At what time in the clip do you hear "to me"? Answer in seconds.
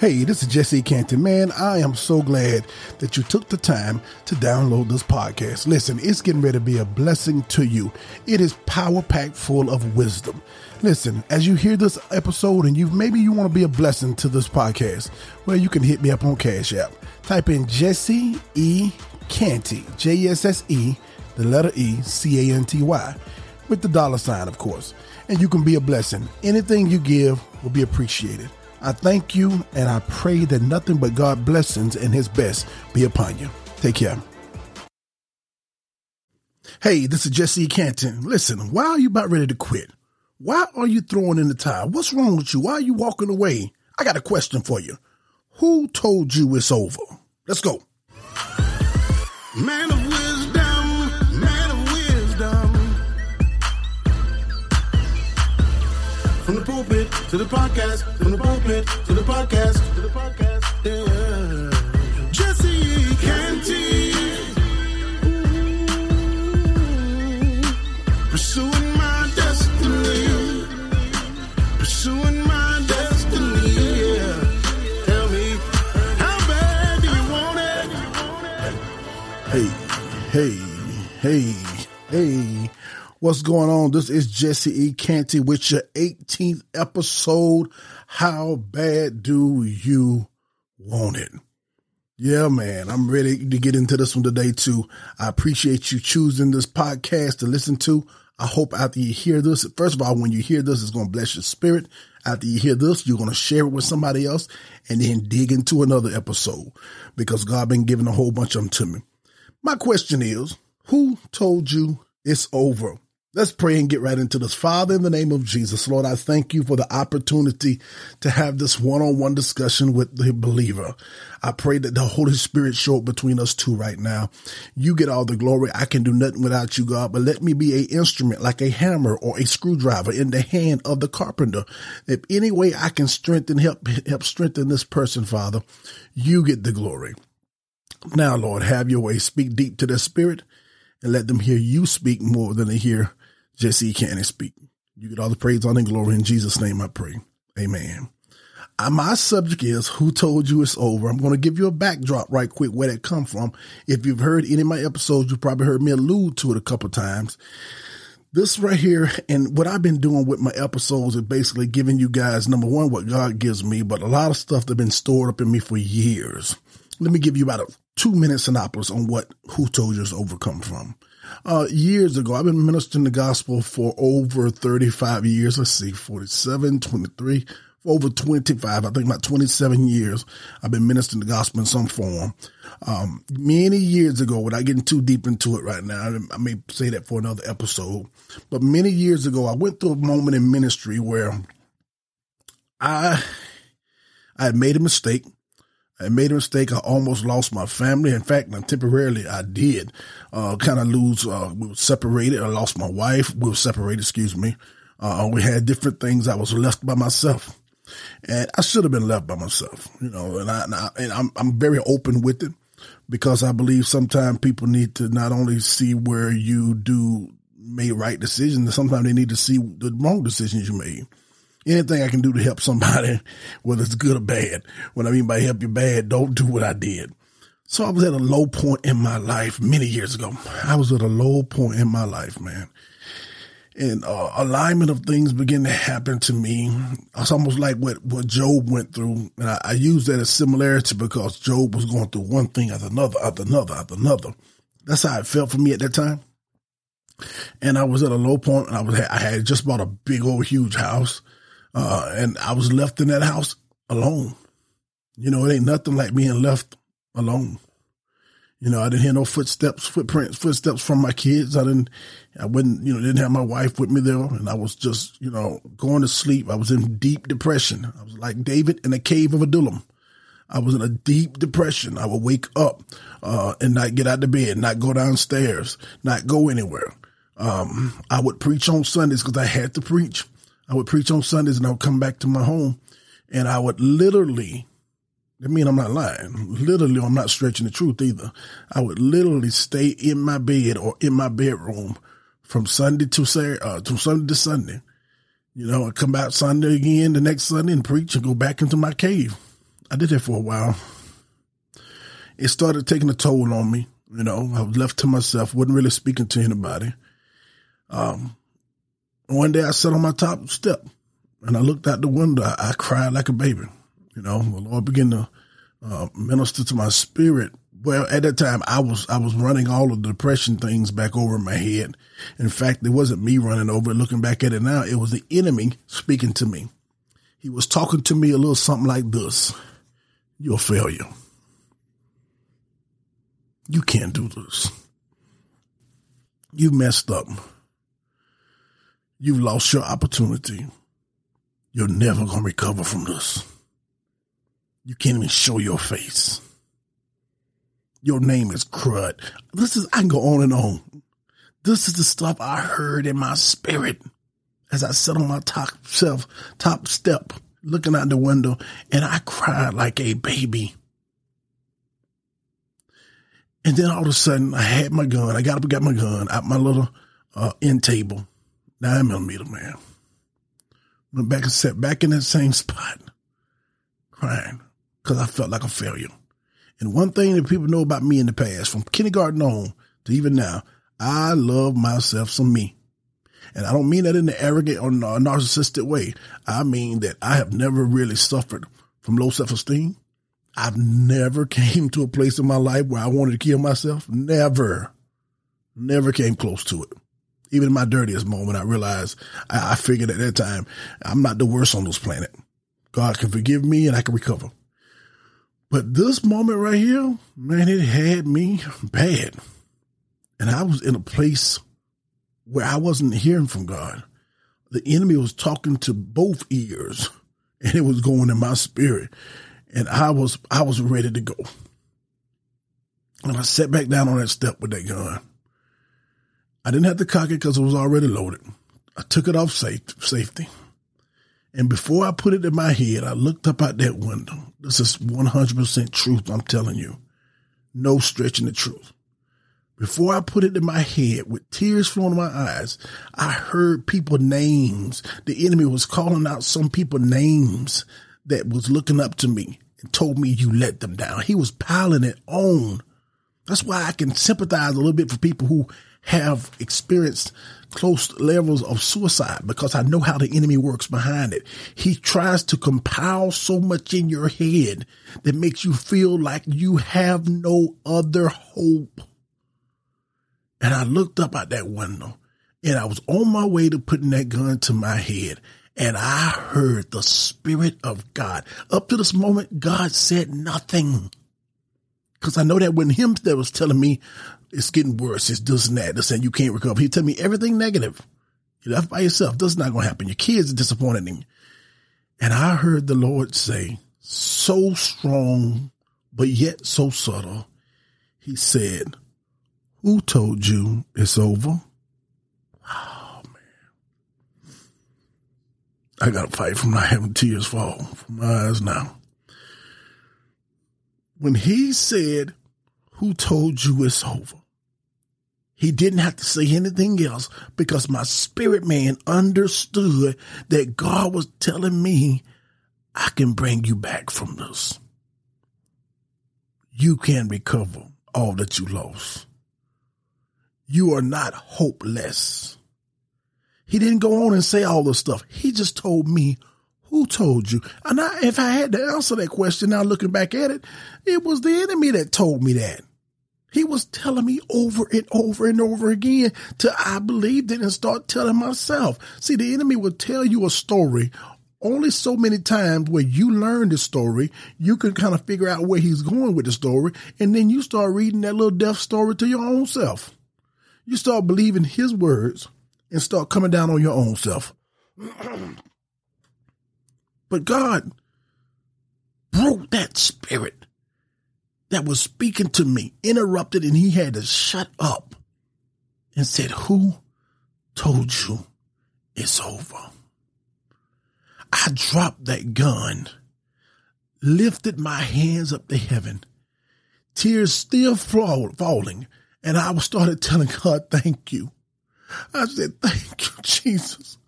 108.70-109.00, 236.20-236.76, 326.34-326.68, 328.02-328.32, 449.16-449.58, 572.50-572.92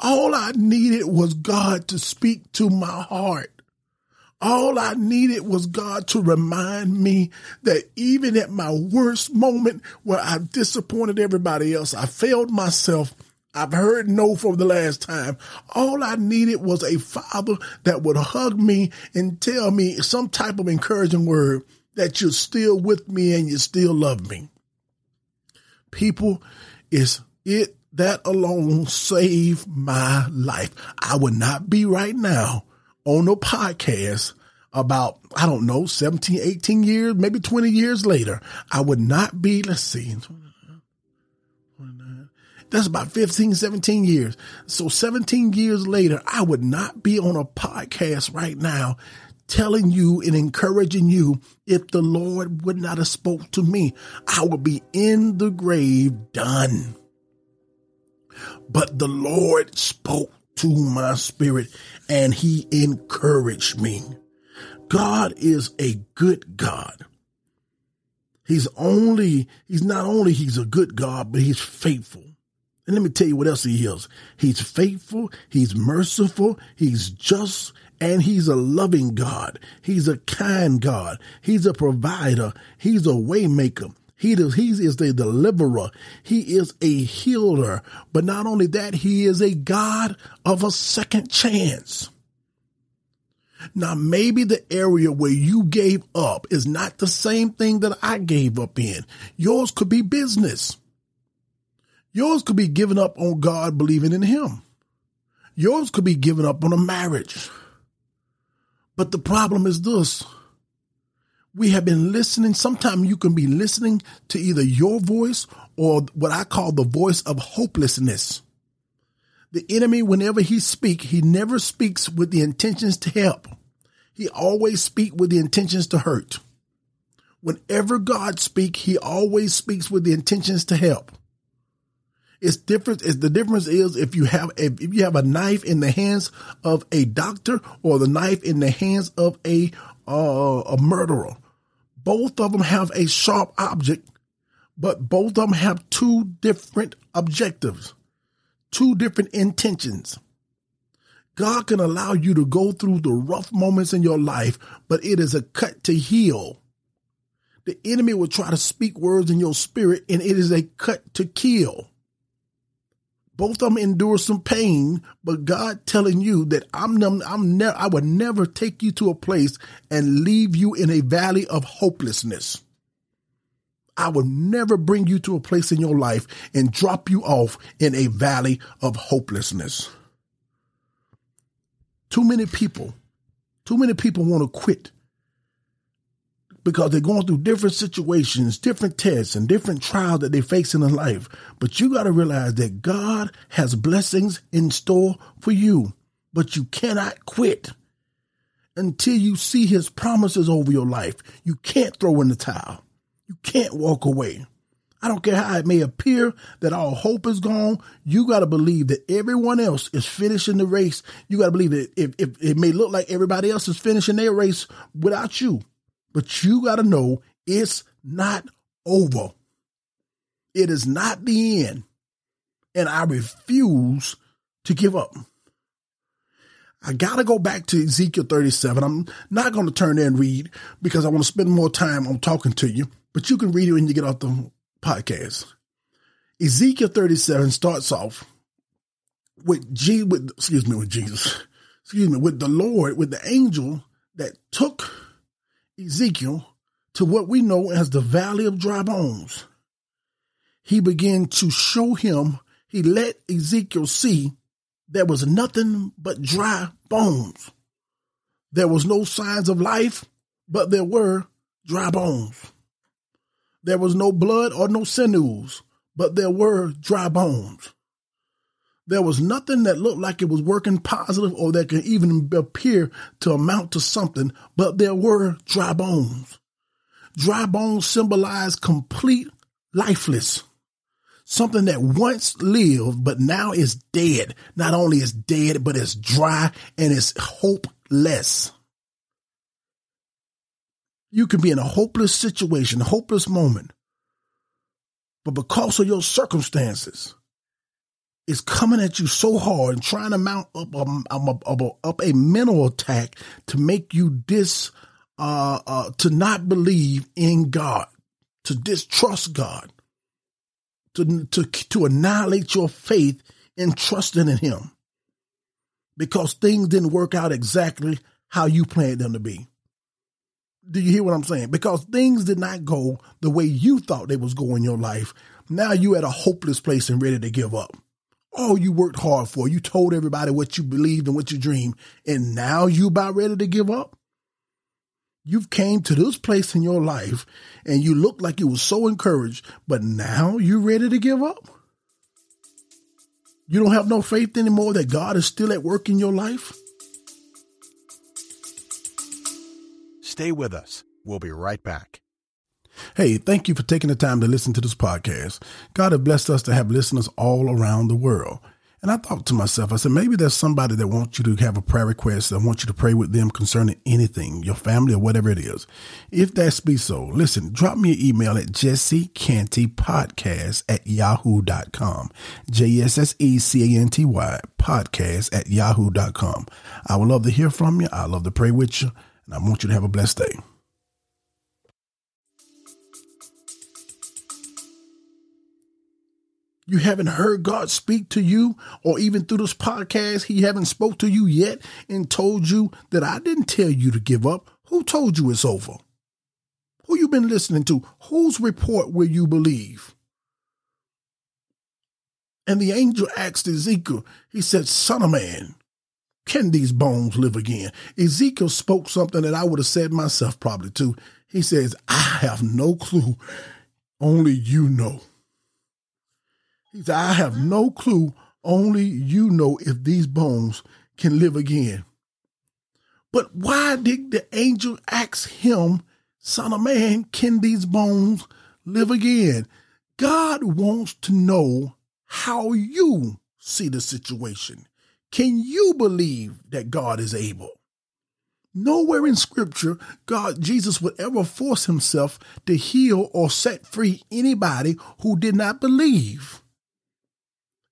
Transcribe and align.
All 0.00 0.34
I 0.34 0.52
needed 0.56 1.04
was 1.04 1.34
God 1.34 1.86
to 1.88 1.98
speak 1.98 2.50
to 2.52 2.68
my 2.68 3.02
heart. 3.02 3.53
All 4.46 4.78
I 4.78 4.92
needed 4.92 5.40
was 5.40 5.64
God 5.64 6.06
to 6.08 6.22
remind 6.22 7.02
me 7.02 7.30
that 7.62 7.84
even 7.96 8.36
at 8.36 8.50
my 8.50 8.70
worst 8.70 9.34
moment 9.34 9.82
where 10.02 10.20
I 10.20 10.36
disappointed 10.52 11.18
everybody 11.18 11.72
else, 11.72 11.94
I 11.94 12.04
failed 12.04 12.50
myself. 12.50 13.14
I've 13.54 13.72
heard 13.72 14.06
no 14.06 14.36
for 14.36 14.54
the 14.54 14.66
last 14.66 15.00
time. 15.00 15.38
All 15.74 16.04
I 16.04 16.16
needed 16.16 16.56
was 16.56 16.82
a 16.82 16.98
father 16.98 17.54
that 17.84 18.02
would 18.02 18.18
hug 18.18 18.60
me 18.60 18.92
and 19.14 19.40
tell 19.40 19.70
me 19.70 19.96
some 20.02 20.28
type 20.28 20.58
of 20.58 20.68
encouraging 20.68 21.24
word 21.24 21.62
that 21.94 22.20
you're 22.20 22.30
still 22.30 22.78
with 22.78 23.08
me 23.08 23.34
and 23.34 23.48
you 23.48 23.56
still 23.56 23.94
love 23.94 24.28
me. 24.28 24.50
People, 25.90 26.42
is 26.90 27.22
it 27.46 27.76
that 27.94 28.20
alone 28.26 28.84
saved 28.88 29.66
my 29.68 30.26
life. 30.30 30.72
I 31.00 31.16
would 31.16 31.32
not 31.32 31.70
be 31.70 31.86
right 31.86 32.14
now 32.14 32.64
on 33.04 33.28
a 33.28 33.36
podcast 33.36 34.34
about, 34.72 35.18
I 35.36 35.46
don't 35.46 35.66
know, 35.66 35.86
17, 35.86 36.40
18 36.40 36.82
years, 36.82 37.14
maybe 37.14 37.40
20 37.40 37.70
years 37.70 38.04
later. 38.04 38.40
I 38.70 38.80
would 38.80 39.00
not 39.00 39.40
be, 39.40 39.62
let's 39.62 39.80
see, 39.80 40.16
that's 42.70 42.88
about 42.88 43.12
15, 43.12 43.54
17 43.54 44.04
years. 44.04 44.36
So 44.66 44.88
17 44.88 45.52
years 45.52 45.86
later, 45.86 46.20
I 46.26 46.42
would 46.42 46.64
not 46.64 47.02
be 47.02 47.20
on 47.20 47.36
a 47.36 47.44
podcast 47.44 48.34
right 48.34 48.56
now 48.56 48.96
telling 49.46 49.90
you 49.90 50.20
and 50.22 50.34
encouraging 50.34 51.08
you 51.08 51.40
if 51.66 51.86
the 51.88 52.02
Lord 52.02 52.64
would 52.64 52.78
not 52.78 52.98
have 52.98 53.06
spoke 53.06 53.50
to 53.52 53.62
me. 53.62 53.94
I 54.26 54.44
would 54.44 54.64
be 54.64 54.82
in 54.92 55.38
the 55.38 55.50
grave 55.50 56.32
done. 56.32 56.96
But 58.68 58.98
the 58.98 59.08
Lord 59.08 59.78
spoke 59.78 60.32
to 60.56 60.68
my 60.68 61.14
spirit 61.14 61.68
and 62.08 62.34
he 62.34 62.66
encouraged 62.70 63.80
me. 63.80 64.02
God 64.88 65.34
is 65.36 65.70
a 65.78 65.94
good 66.14 66.56
God. 66.56 67.04
He's 68.46 68.68
only, 68.76 69.48
he's 69.66 69.82
not 69.82 70.04
only, 70.04 70.32
he's 70.32 70.58
a 70.58 70.66
good 70.66 70.94
God, 70.96 71.32
but 71.32 71.40
he's 71.40 71.60
faithful. 71.60 72.24
And 72.86 72.94
let 72.94 73.02
me 73.02 73.08
tell 73.08 73.26
you 73.26 73.36
what 73.36 73.46
else 73.46 73.64
he 73.64 73.86
is. 73.86 74.08
He's 74.36 74.60
faithful. 74.60 75.32
He's 75.48 75.74
merciful. 75.74 76.58
He's 76.76 77.08
just 77.08 77.72
and 78.00 78.22
he's 78.22 78.48
a 78.48 78.56
loving 78.56 79.14
God. 79.14 79.58
He's 79.80 80.08
a 80.08 80.18
kind 80.18 80.80
God. 80.80 81.18
He's 81.40 81.64
a 81.64 81.72
provider. 81.72 82.52
He's 82.76 83.06
a 83.06 83.10
waymaker. 83.10 83.94
He 84.16 84.34
does, 84.34 84.54
he 84.54 84.70
is 84.70 84.96
the 84.96 85.12
deliverer. 85.12 85.90
He 86.22 86.56
is 86.56 86.74
a 86.80 87.02
healer. 87.02 87.82
But 88.12 88.24
not 88.24 88.46
only 88.46 88.66
that, 88.68 88.94
he 88.94 89.24
is 89.24 89.40
a 89.40 89.54
God 89.54 90.16
of 90.44 90.62
a 90.62 90.70
second 90.70 91.30
chance. 91.30 92.10
Now, 93.74 93.94
maybe 93.94 94.44
the 94.44 94.64
area 94.72 95.10
where 95.10 95.30
you 95.30 95.64
gave 95.64 96.02
up 96.14 96.46
is 96.50 96.66
not 96.66 96.98
the 96.98 97.06
same 97.06 97.50
thing 97.50 97.80
that 97.80 97.96
I 98.02 98.18
gave 98.18 98.58
up 98.58 98.78
in. 98.78 99.06
Yours 99.36 99.70
could 99.70 99.88
be 99.88 100.02
business. 100.02 100.76
Yours 102.12 102.42
could 102.42 102.56
be 102.56 102.68
given 102.68 102.98
up 102.98 103.18
on 103.18 103.40
God 103.40 103.78
believing 103.78 104.12
in 104.12 104.22
Him. 104.22 104.62
Yours 105.54 105.90
could 105.90 106.04
be 106.04 106.14
given 106.14 106.44
up 106.44 106.64
on 106.64 106.72
a 106.72 106.76
marriage. 106.76 107.48
But 108.96 109.10
the 109.10 109.18
problem 109.18 109.66
is 109.66 109.82
this. 109.82 110.24
We 111.56 111.70
have 111.70 111.84
been 111.84 112.10
listening. 112.10 112.54
Sometimes 112.54 113.08
you 113.08 113.16
can 113.16 113.34
be 113.34 113.46
listening 113.46 114.02
to 114.28 114.38
either 114.38 114.62
your 114.62 114.98
voice 114.98 115.46
or 115.76 116.02
what 116.14 116.32
I 116.32 116.44
call 116.44 116.72
the 116.72 116.84
voice 116.84 117.22
of 117.22 117.38
hopelessness. 117.38 118.42
The 119.52 119.64
enemy, 119.70 120.02
whenever 120.02 120.40
he 120.40 120.58
speaks, 120.58 121.04
he 121.04 121.22
never 121.22 121.60
speaks 121.60 122.08
with 122.08 122.32
the 122.32 122.40
intentions 122.40 122.96
to 122.98 123.10
help. 123.10 123.46
He 124.12 124.28
always 124.28 124.82
speaks 124.82 125.14
with 125.14 125.30
the 125.30 125.38
intentions 125.38 125.86
to 125.88 125.98
hurt. 125.98 126.40
Whenever 127.40 127.98
God 127.98 128.40
speaks, 128.40 128.80
he 128.80 128.98
always 128.98 129.54
speaks 129.54 129.90
with 129.90 130.02
the 130.02 130.12
intentions 130.12 130.64
to 130.66 130.76
help. 130.76 131.12
It's 132.40 132.56
different. 132.56 133.02
It's 133.02 133.16
the 133.16 133.30
difference 133.30 133.68
is 133.68 133.96
if 133.96 134.16
you 134.16 134.24
have 134.24 134.50
if, 134.56 134.80
if 134.80 134.92
you 134.92 135.04
have 135.04 135.14
a 135.14 135.22
knife 135.22 135.62
in 135.64 135.80
the 135.80 135.90
hands 135.90 136.32
of 136.64 136.84
a 136.90 137.04
doctor 137.04 137.60
or 137.82 137.98
the 137.98 138.08
knife 138.08 138.42
in 138.42 138.60
the 138.60 138.70
hands 138.70 139.10
of 139.16 139.38
a 139.46 139.70
uh, 140.08 140.62
a 140.66 140.76
murderer. 140.80 141.36
Both 142.04 142.38
of 142.38 142.52
them 142.52 142.60
have 142.60 142.90
a 142.94 143.06
sharp 143.06 143.54
object, 143.58 144.08
but 144.76 145.08
both 145.08 145.30
of 145.30 145.34
them 145.34 145.52
have 145.52 145.88
two 145.90 146.24
different 146.40 146.96
objectives, 147.14 147.94
two 148.70 148.94
different 148.94 149.30
intentions. 149.34 150.18
God 151.34 151.66
can 151.66 151.80
allow 151.80 152.12
you 152.12 152.34
to 152.34 152.46
go 152.46 152.72
through 152.72 153.00
the 153.00 153.12
rough 153.12 153.52
moments 153.52 153.92
in 153.92 154.02
your 154.02 154.18
life, 154.18 154.58
but 154.86 155.04
it 155.04 155.18
is 155.18 155.34
a 155.34 155.42
cut 155.42 155.82
to 155.84 155.94
heal. 155.94 156.60
The 157.64 157.78
enemy 157.84 158.14
will 158.14 158.28
try 158.28 158.50
to 158.50 158.56
speak 158.56 158.98
words 158.98 159.30
in 159.30 159.40
your 159.40 159.54
spirit, 159.54 160.04
and 160.08 160.20
it 160.20 160.38
is 160.38 160.52
a 160.52 160.62
cut 160.62 161.14
to 161.14 161.24
kill 161.24 161.90
both 163.36 163.62
of 163.62 163.74
them 163.74 163.78
endure 163.78 164.18
some 164.18 164.40
pain, 164.40 165.02
but 165.24 165.44
God 165.44 165.86
telling 165.86 166.20
you 166.20 166.44
that 166.46 166.64
I'm, 166.72 167.02
I'm 167.02 167.56
never, 167.56 167.76
I 167.76 167.88
would 167.88 168.04
never 168.04 168.46
take 168.46 168.82
you 168.82 168.92
to 168.92 169.10
a 169.10 169.14
place 169.14 169.58
and 169.90 170.20
leave 170.20 170.54
you 170.54 170.74
in 170.74 170.90
a 170.90 171.00
valley 171.00 171.46
of 171.46 171.64
hopelessness. 171.64 172.62
I 173.96 174.08
would 174.08 174.26
never 174.26 174.76
bring 174.76 175.06
you 175.06 175.18
to 175.20 175.36
a 175.36 175.40
place 175.40 175.72
in 175.72 175.80
your 175.80 175.98
life 175.98 176.26
and 176.52 176.72
drop 176.72 177.10
you 177.10 177.22
off 177.22 177.58
in 177.78 177.94
a 177.94 178.08
valley 178.08 178.60
of 178.82 178.96
hopelessness. 178.96 179.88
Too 182.10 182.24
many 182.24 182.46
people, 182.46 182.94
too 183.64 183.76
many 183.76 183.94
people 183.94 184.24
want 184.24 184.42
to 184.42 184.48
quit 184.48 184.90
because 186.64 186.90
they're 186.90 187.00
going 187.00 187.26
through 187.26 187.38
different 187.38 187.74
situations, 187.74 188.58
different 188.58 188.98
tests, 188.98 189.36
and 189.36 189.46
different 189.46 189.82
trials 189.82 190.20
that 190.20 190.32
they 190.32 190.40
face 190.40 190.74
in 190.74 190.80
their 190.80 190.90
life. 190.90 191.28
But 191.60 191.78
you 191.78 191.92
got 191.92 192.04
to 192.04 192.12
realize 192.12 192.54
that 192.54 192.82
God 192.82 193.30
has 193.50 193.74
blessings 193.74 194.40
in 194.50 194.70
store 194.70 195.16
for 195.40 195.52
you, 195.52 195.92
but 196.32 196.56
you 196.56 196.64
cannot 196.64 197.26
quit 197.26 197.70
until 198.76 199.14
you 199.14 199.36
see 199.36 199.66
his 199.66 199.90
promises 199.90 200.48
over 200.48 200.72
your 200.72 200.86
life. 200.86 201.16
You 201.44 201.56
can't 201.56 201.96
throw 201.96 202.20
in 202.22 202.28
the 202.28 202.36
towel. 202.36 202.82
You 203.28 203.36
can't 203.42 203.74
walk 203.74 204.04
away. 204.04 204.44
I 205.00 205.08
don't 205.08 205.22
care 205.22 205.36
how 205.36 205.58
it 205.58 205.66
may 205.66 205.80
appear 205.80 206.32
that 206.60 206.72
all 206.72 206.94
hope 206.94 207.26
is 207.26 207.38
gone. 207.38 207.78
You 208.04 208.26
got 208.26 208.40
to 208.40 208.46
believe 208.46 208.86
that 208.86 209.04
everyone 209.10 209.60
else 209.60 209.90
is 209.92 210.06
finishing 210.06 210.56
the 210.56 210.66
race. 210.66 211.02
You 211.28 211.38
got 211.38 211.46
to 211.46 211.50
believe 211.50 211.72
that 211.72 211.92
if, 211.94 212.14
if 212.18 212.42
it 212.42 212.56
may 212.56 212.72
look 212.72 212.90
like 212.90 213.10
everybody 213.10 213.50
else 213.50 213.68
is 213.68 213.76
finishing 213.76 214.16
their 214.16 214.32
race 214.32 214.66
without 214.98 215.42
you, 215.42 215.60
but 216.14 216.42
you 216.42 216.64
got 216.64 216.76
to 216.76 216.82
know 216.82 217.20
it's 217.46 217.84
not 218.02 218.46
over. 218.86 219.32
It 220.54 220.70
is 220.70 220.86
not 220.86 221.24
the 221.24 221.66
end. 221.66 221.82
And 222.74 222.88
I 222.88 223.04
refuse 223.04 224.16
to 224.64 224.74
give 224.74 224.96
up. 224.96 225.14
I 226.86 226.92
got 226.92 227.16
to 227.16 227.24
go 227.24 227.38
back 227.38 227.66
to 227.66 227.82
Ezekiel 227.82 228.24
37. 228.24 228.82
I'm 228.82 229.06
not 229.30 229.52
going 229.52 229.66
to 229.66 229.72
turn 229.72 229.96
there 229.96 230.06
and 230.06 230.18
read 230.18 230.50
because 230.80 231.04
I 231.04 231.08
want 231.08 231.22
to 231.22 231.28
spend 231.28 231.50
more 231.50 231.70
time 231.70 232.06
on 232.06 232.18
talking 232.20 232.52
to 232.54 232.68
you, 232.68 232.88
but 233.12 233.28
you 233.28 233.36
can 233.36 233.52
read 233.52 233.68
it 233.68 233.72
when 233.72 233.88
you 233.88 233.94
get 233.94 234.04
off 234.04 234.20
the 234.20 234.50
podcast. 234.82 235.46
Ezekiel 236.40 236.88
37 236.88 237.50
starts 237.50 237.90
off 237.90 238.24
with 239.44 239.74
G 239.74 240.02
with 240.02 240.30
excuse 240.36 240.66
me 240.66 240.76
with 240.76 240.90
Jesus. 240.90 241.42
Excuse 241.82 242.08
me, 242.08 242.16
with 242.16 242.40
the 242.40 242.48
Lord, 242.48 242.96
with 242.96 243.10
the 243.10 243.20
angel 243.28 243.84
that 244.16 244.38
took 244.50 244.90
Ezekiel 245.78 246.46
to 246.94 247.04
what 247.04 247.28
we 247.28 247.42
know 247.42 247.70
as 247.70 247.90
the 247.90 248.00
valley 248.00 248.46
of 248.46 248.58
dry 248.58 248.82
bones. 248.82 249.44
He 250.62 250.80
began 250.80 251.26
to 251.26 251.50
show 251.50 251.94
him, 251.94 252.38
he 252.66 252.82
let 252.82 253.16
Ezekiel 253.28 253.86
see 253.86 254.32
there 254.88 255.04
was 255.04 255.26
nothing 255.26 255.92
but 255.98 256.22
dry 256.22 256.68
bones. 256.88 257.50
There 258.52 258.68
was 258.68 258.86
no 258.86 259.04
signs 259.04 259.48
of 259.48 259.60
life, 259.60 260.04
but 260.48 260.70
there 260.70 260.84
were 260.84 261.26
dry 261.66 261.90
bones. 261.90 262.52
There 263.64 263.78
was 263.78 263.94
no 263.94 264.12
blood 264.12 264.52
or 264.52 264.68
no 264.68 264.84
sinews, 264.84 265.62
but 265.96 266.14
there 266.14 266.30
were 266.30 266.68
dry 266.68 267.08
bones. 267.08 267.73
There 268.86 269.02
was 269.02 269.20
nothing 269.20 269.62
that 269.62 269.78
looked 269.78 270.00
like 270.00 270.20
it 270.20 270.28
was 270.28 270.42
working 270.42 270.78
positive 270.78 271.34
or 271.34 271.52
that 271.52 271.70
could 271.70 271.84
even 271.84 272.28
appear 272.34 272.90
to 273.20 273.32
amount 273.32 273.72
to 273.72 273.80
something, 273.80 274.32
but 274.56 274.76
there 274.76 274.94
were 274.94 275.38
dry 275.46 275.72
bones. 275.72 276.38
Dry 277.16 277.46
bones 277.46 277.86
symbolize 277.86 278.56
complete 278.56 279.28
lifeless. 279.72 280.42
Something 281.24 281.64
that 281.66 281.80
once 281.80 282.36
lived, 282.42 283.02
but 283.02 283.18
now 283.18 283.52
is 283.52 283.76
dead. 283.76 284.34
Not 284.56 284.74
only 284.74 284.98
is 284.98 285.12
dead, 285.12 285.64
but 285.64 285.76
it's 285.76 285.94
dry 285.94 286.50
and 286.76 286.92
it's 286.92 287.14
hopeless. 287.18 288.52
You 291.10 291.26
can 291.26 291.40
be 291.40 291.50
in 291.50 291.58
a 291.58 291.62
hopeless 291.62 292.14
situation, 292.14 292.82
a 292.82 292.84
hopeless 292.84 293.28
moment. 293.28 293.72
But 295.24 295.30
because 295.30 295.80
of 295.80 295.86
your 295.86 296.02
circumstances, 296.02 297.14
is 298.26 298.40
coming 298.40 298.80
at 298.80 298.98
you 298.98 299.06
so 299.06 299.38
hard 299.38 299.74
and 299.74 299.82
trying 299.82 300.10
to 300.10 300.18
mount 300.18 300.48
up 300.54 300.74
a, 300.74 301.70
up 301.84 302.00
a 302.02 302.12
mental 302.12 302.66
attack 302.66 303.16
to 303.46 303.58
make 303.58 303.92
you 303.92 304.10
dis 304.10 304.70
uh, 305.18 305.60
uh, 305.66 305.90
to 305.98 306.10
not 306.10 306.48
believe 306.48 307.06
in 307.14 307.50
God, 307.50 307.86
to 308.44 308.54
distrust 308.54 309.32
God, 309.32 309.72
to 310.94 311.24
to 311.26 311.44
to 311.44 311.84
annihilate 311.84 312.54
your 312.54 312.68
faith 312.68 313.22
in 313.56 313.72
trusting 313.72 314.28
in 314.28 314.38
Him, 314.38 314.72
because 315.96 316.32
things 316.34 316.68
didn't 316.68 316.90
work 316.90 317.14
out 317.14 317.30
exactly 317.32 317.98
how 318.28 318.46
you 318.46 318.64
planned 318.64 318.98
them 318.98 319.12
to 319.12 319.20
be. 319.20 319.46
Do 320.68 320.80
you 320.80 320.90
hear 320.90 321.02
what 321.02 321.14
I'm 321.14 321.24
saying? 321.24 321.50
Because 321.50 321.84
things 321.84 322.24
did 322.24 322.38
not 322.38 322.64
go 322.64 322.98
the 323.20 323.28
way 323.28 323.44
you 323.44 323.80
thought 323.80 324.08
they 324.08 324.16
was 324.16 324.32
going 324.32 324.58
in 324.58 324.64
your 324.64 324.78
life. 324.78 325.12
Now 325.50 325.72
you 325.72 325.94
at 325.94 326.04
a 326.04 326.08
hopeless 326.08 326.58
place 326.58 326.88
and 326.88 327.02
ready 327.02 327.18
to 327.18 327.30
give 327.30 327.54
up 327.54 327.76
all 328.34 328.58
you 328.58 328.72
worked 328.72 328.98
hard 328.98 329.28
for. 329.28 329.48
You 329.48 329.60
told 329.60 329.94
everybody 329.94 330.30
what 330.30 330.58
you 330.58 330.64
believed 330.64 331.06
and 331.06 331.16
what 331.16 331.30
you 331.30 331.38
dreamed, 331.38 331.76
and 332.06 332.34
now 332.34 332.66
you 332.66 332.88
about 332.88 333.14
ready 333.14 333.36
to 333.36 333.46
give 333.46 333.70
up? 333.70 333.96
You've 335.24 335.48
came 335.48 335.80
to 335.82 335.94
this 335.94 336.18
place 336.18 336.54
in 336.54 336.62
your 336.62 336.82
life 336.82 337.24
and 337.64 337.82
you 337.82 337.94
looked 337.94 338.20
like 338.20 338.40
you 338.40 338.48
were 338.48 338.58
so 338.58 338.86
encouraged, 338.86 339.46
but 339.66 339.82
now 339.82 340.36
you're 340.36 340.60
ready 340.60 340.90
to 340.90 340.98
give 340.98 341.22
up? 341.22 341.48
You 343.46 343.62
don't 343.62 343.72
have 343.72 343.88
no 343.88 344.02
faith 344.02 344.36
anymore 344.36 344.74
that 344.74 344.90
God 344.90 345.16
is 345.16 345.24
still 345.24 345.52
at 345.52 345.62
work 345.62 345.88
in 345.88 345.98
your 345.98 346.12
life? 346.12 346.52
Stay 350.02 350.30
with 350.30 350.52
us. 350.52 350.84
We'll 351.04 351.18
be 351.18 351.30
right 351.30 351.62
back. 351.62 352.03
Hey, 352.96 353.18
thank 353.18 353.48
you 353.48 353.54
for 353.54 353.62
taking 353.62 353.88
the 353.88 353.96
time 353.96 354.20
to 354.20 354.26
listen 354.26 354.52
to 354.54 354.60
this 354.60 354.74
podcast. 354.74 355.42
God 355.74 355.92
has 355.92 356.00
blessed 356.00 356.30
us 356.30 356.42
to 356.44 356.54
have 356.54 356.70
listeners 356.70 357.08
all 357.16 357.50
around 357.50 357.88
the 357.88 357.96
world. 357.96 358.38
And 358.84 358.90
I 358.90 358.96
thought 358.98 359.24
to 359.26 359.34
myself, 359.34 359.72
I 359.72 359.76
said, 359.76 359.92
maybe 359.92 360.14
there's 360.14 360.34
somebody 360.34 360.76
that 360.76 360.88
wants 360.88 361.18
you 361.18 361.24
to 361.24 361.36
have 361.42 361.56
a 361.56 361.62
prayer 361.62 361.86
request. 361.86 362.34
I 362.34 362.36
want 362.36 362.62
you 362.62 362.66
to 362.66 362.74
pray 362.74 362.92
with 362.92 363.14
them 363.14 363.30
concerning 363.30 363.80
anything, 363.86 364.42
your 364.42 364.54
family 364.54 364.92
or 364.92 364.98
whatever 364.98 365.30
it 365.30 365.38
is. 365.38 365.66
If 366.10 366.34
that 366.34 366.60
be 366.66 366.76
so, 366.76 367.06
listen, 367.06 367.50
drop 367.50 367.78
me 367.78 367.94
an 367.94 367.98
email 367.98 368.36
at 368.36 368.48
jessecantypodcast 368.48 370.64
at 370.68 370.86
yahoo.com. 370.86 372.10
J-S-S-E-C-A-N-T-Y 372.50 374.40
podcast 374.58 375.34
at 375.34 375.46
yahoo.com. 375.46 376.46
I 376.86 376.96
would 376.96 377.08
love 377.08 377.22
to 377.22 377.30
hear 377.30 377.48
from 377.48 377.80
you. 377.80 377.88
I 377.90 378.04
love 378.04 378.24
to 378.24 378.30
pray 378.30 378.50
with 378.50 378.82
you. 378.82 378.92
And 379.24 379.34
I 379.34 379.38
want 379.38 379.62
you 379.62 379.68
to 379.68 379.74
have 379.74 379.84
a 379.84 379.88
blessed 379.88 380.18
day. 380.18 380.34
You 386.66 386.78
haven't 386.78 387.08
heard 387.08 387.42
God 387.42 387.70
speak 387.70 388.08
to 388.10 388.22
you, 388.22 388.56
or 388.82 388.98
even 388.98 389.24
through 389.24 389.38
this 389.38 389.52
podcast, 389.54 390.24
He 390.24 390.42
haven't 390.42 390.64
spoke 390.64 390.98
to 390.98 391.08
you 391.08 391.26
yet 391.26 391.60
and 391.88 392.10
told 392.10 392.48
you 392.48 392.70
that 392.90 393.02
I 393.04 393.18
didn't 393.18 393.44
tell 393.44 393.68
you 393.68 393.90
to 393.90 394.00
give 394.00 394.26
up. 394.26 394.50
Who 394.68 394.82
told 394.82 395.18
you 395.18 395.30
it's 395.30 395.44
over? 395.44 395.74
Who 396.86 396.98
you 396.98 397.08
been 397.08 397.28
listening 397.28 397.64
to? 397.64 397.82
Whose 398.04 398.40
report 398.40 398.92
will 398.92 399.08
you 399.08 399.26
believe? 399.26 399.94
And 402.46 402.60
the 402.60 402.72
angel 402.72 403.08
asked 403.16 403.46
Ezekiel, 403.46 404.04
he 404.30 404.40
said, 404.40 404.68
Son 404.68 405.02
of 405.02 405.10
man, 405.10 405.54
can 406.26 406.50
these 406.50 406.72
bones 406.72 407.16
live 407.16 407.36
again? 407.36 407.72
Ezekiel 407.98 408.48
spoke 408.48 408.88
something 408.88 409.22
that 409.22 409.34
I 409.34 409.44
would 409.44 409.58
have 409.58 409.66
said 409.66 409.92
myself 409.92 410.40
probably 410.40 410.70
too. 410.70 410.94
He 411.28 411.42
says, 411.42 411.74
I 411.88 412.18
have 412.20 412.42
no 412.42 412.76
clue. 412.76 413.16
Only 414.00 414.32
you 414.32 414.68
know. 414.68 415.00
He 416.74 416.82
said, 416.82 416.96
I 416.96 417.12
have 417.12 417.36
no 417.38 417.70
clue. 417.70 418.14
Only 418.42 418.84
you 418.84 419.30
know 419.30 419.58
if 419.62 419.84
these 419.84 420.08
bones 420.08 420.64
can 420.98 421.20
live 421.20 421.36
again. 421.36 421.84
But 423.12 423.34
why 423.34 423.76
did 423.76 424.10
the 424.10 424.26
angel 424.36 424.78
ask 424.90 425.30
him, 425.30 425.82
Son 426.18 426.52
of 426.52 426.60
man, 426.60 427.04
can 427.04 427.40
these 427.40 427.64
bones 427.64 428.26
live 428.64 428.90
again? 428.90 429.46
God 429.98 430.42
wants 430.42 430.94
to 431.02 431.12
know 431.12 431.76
how 432.06 432.52
you 432.52 433.20
see 433.38 433.68
the 433.68 433.80
situation. 433.80 434.66
Can 435.12 435.38
you 435.38 435.74
believe 435.78 436.40
that 436.50 436.70
God 436.70 436.98
is 436.98 437.14
able? 437.14 437.52
Nowhere 438.52 439.06
in 439.06 439.14
scripture, 439.14 439.78
God, 440.06 440.40
Jesus 440.40 440.80
would 440.80 440.98
ever 440.98 441.22
force 441.22 441.66
himself 441.66 442.18
to 442.46 442.56
heal 442.56 443.10
or 443.12 443.30
set 443.30 443.64
free 443.64 444.02
anybody 444.10 444.76
who 445.02 445.16
did 445.16 445.36
not 445.36 445.60
believe. 445.60 446.42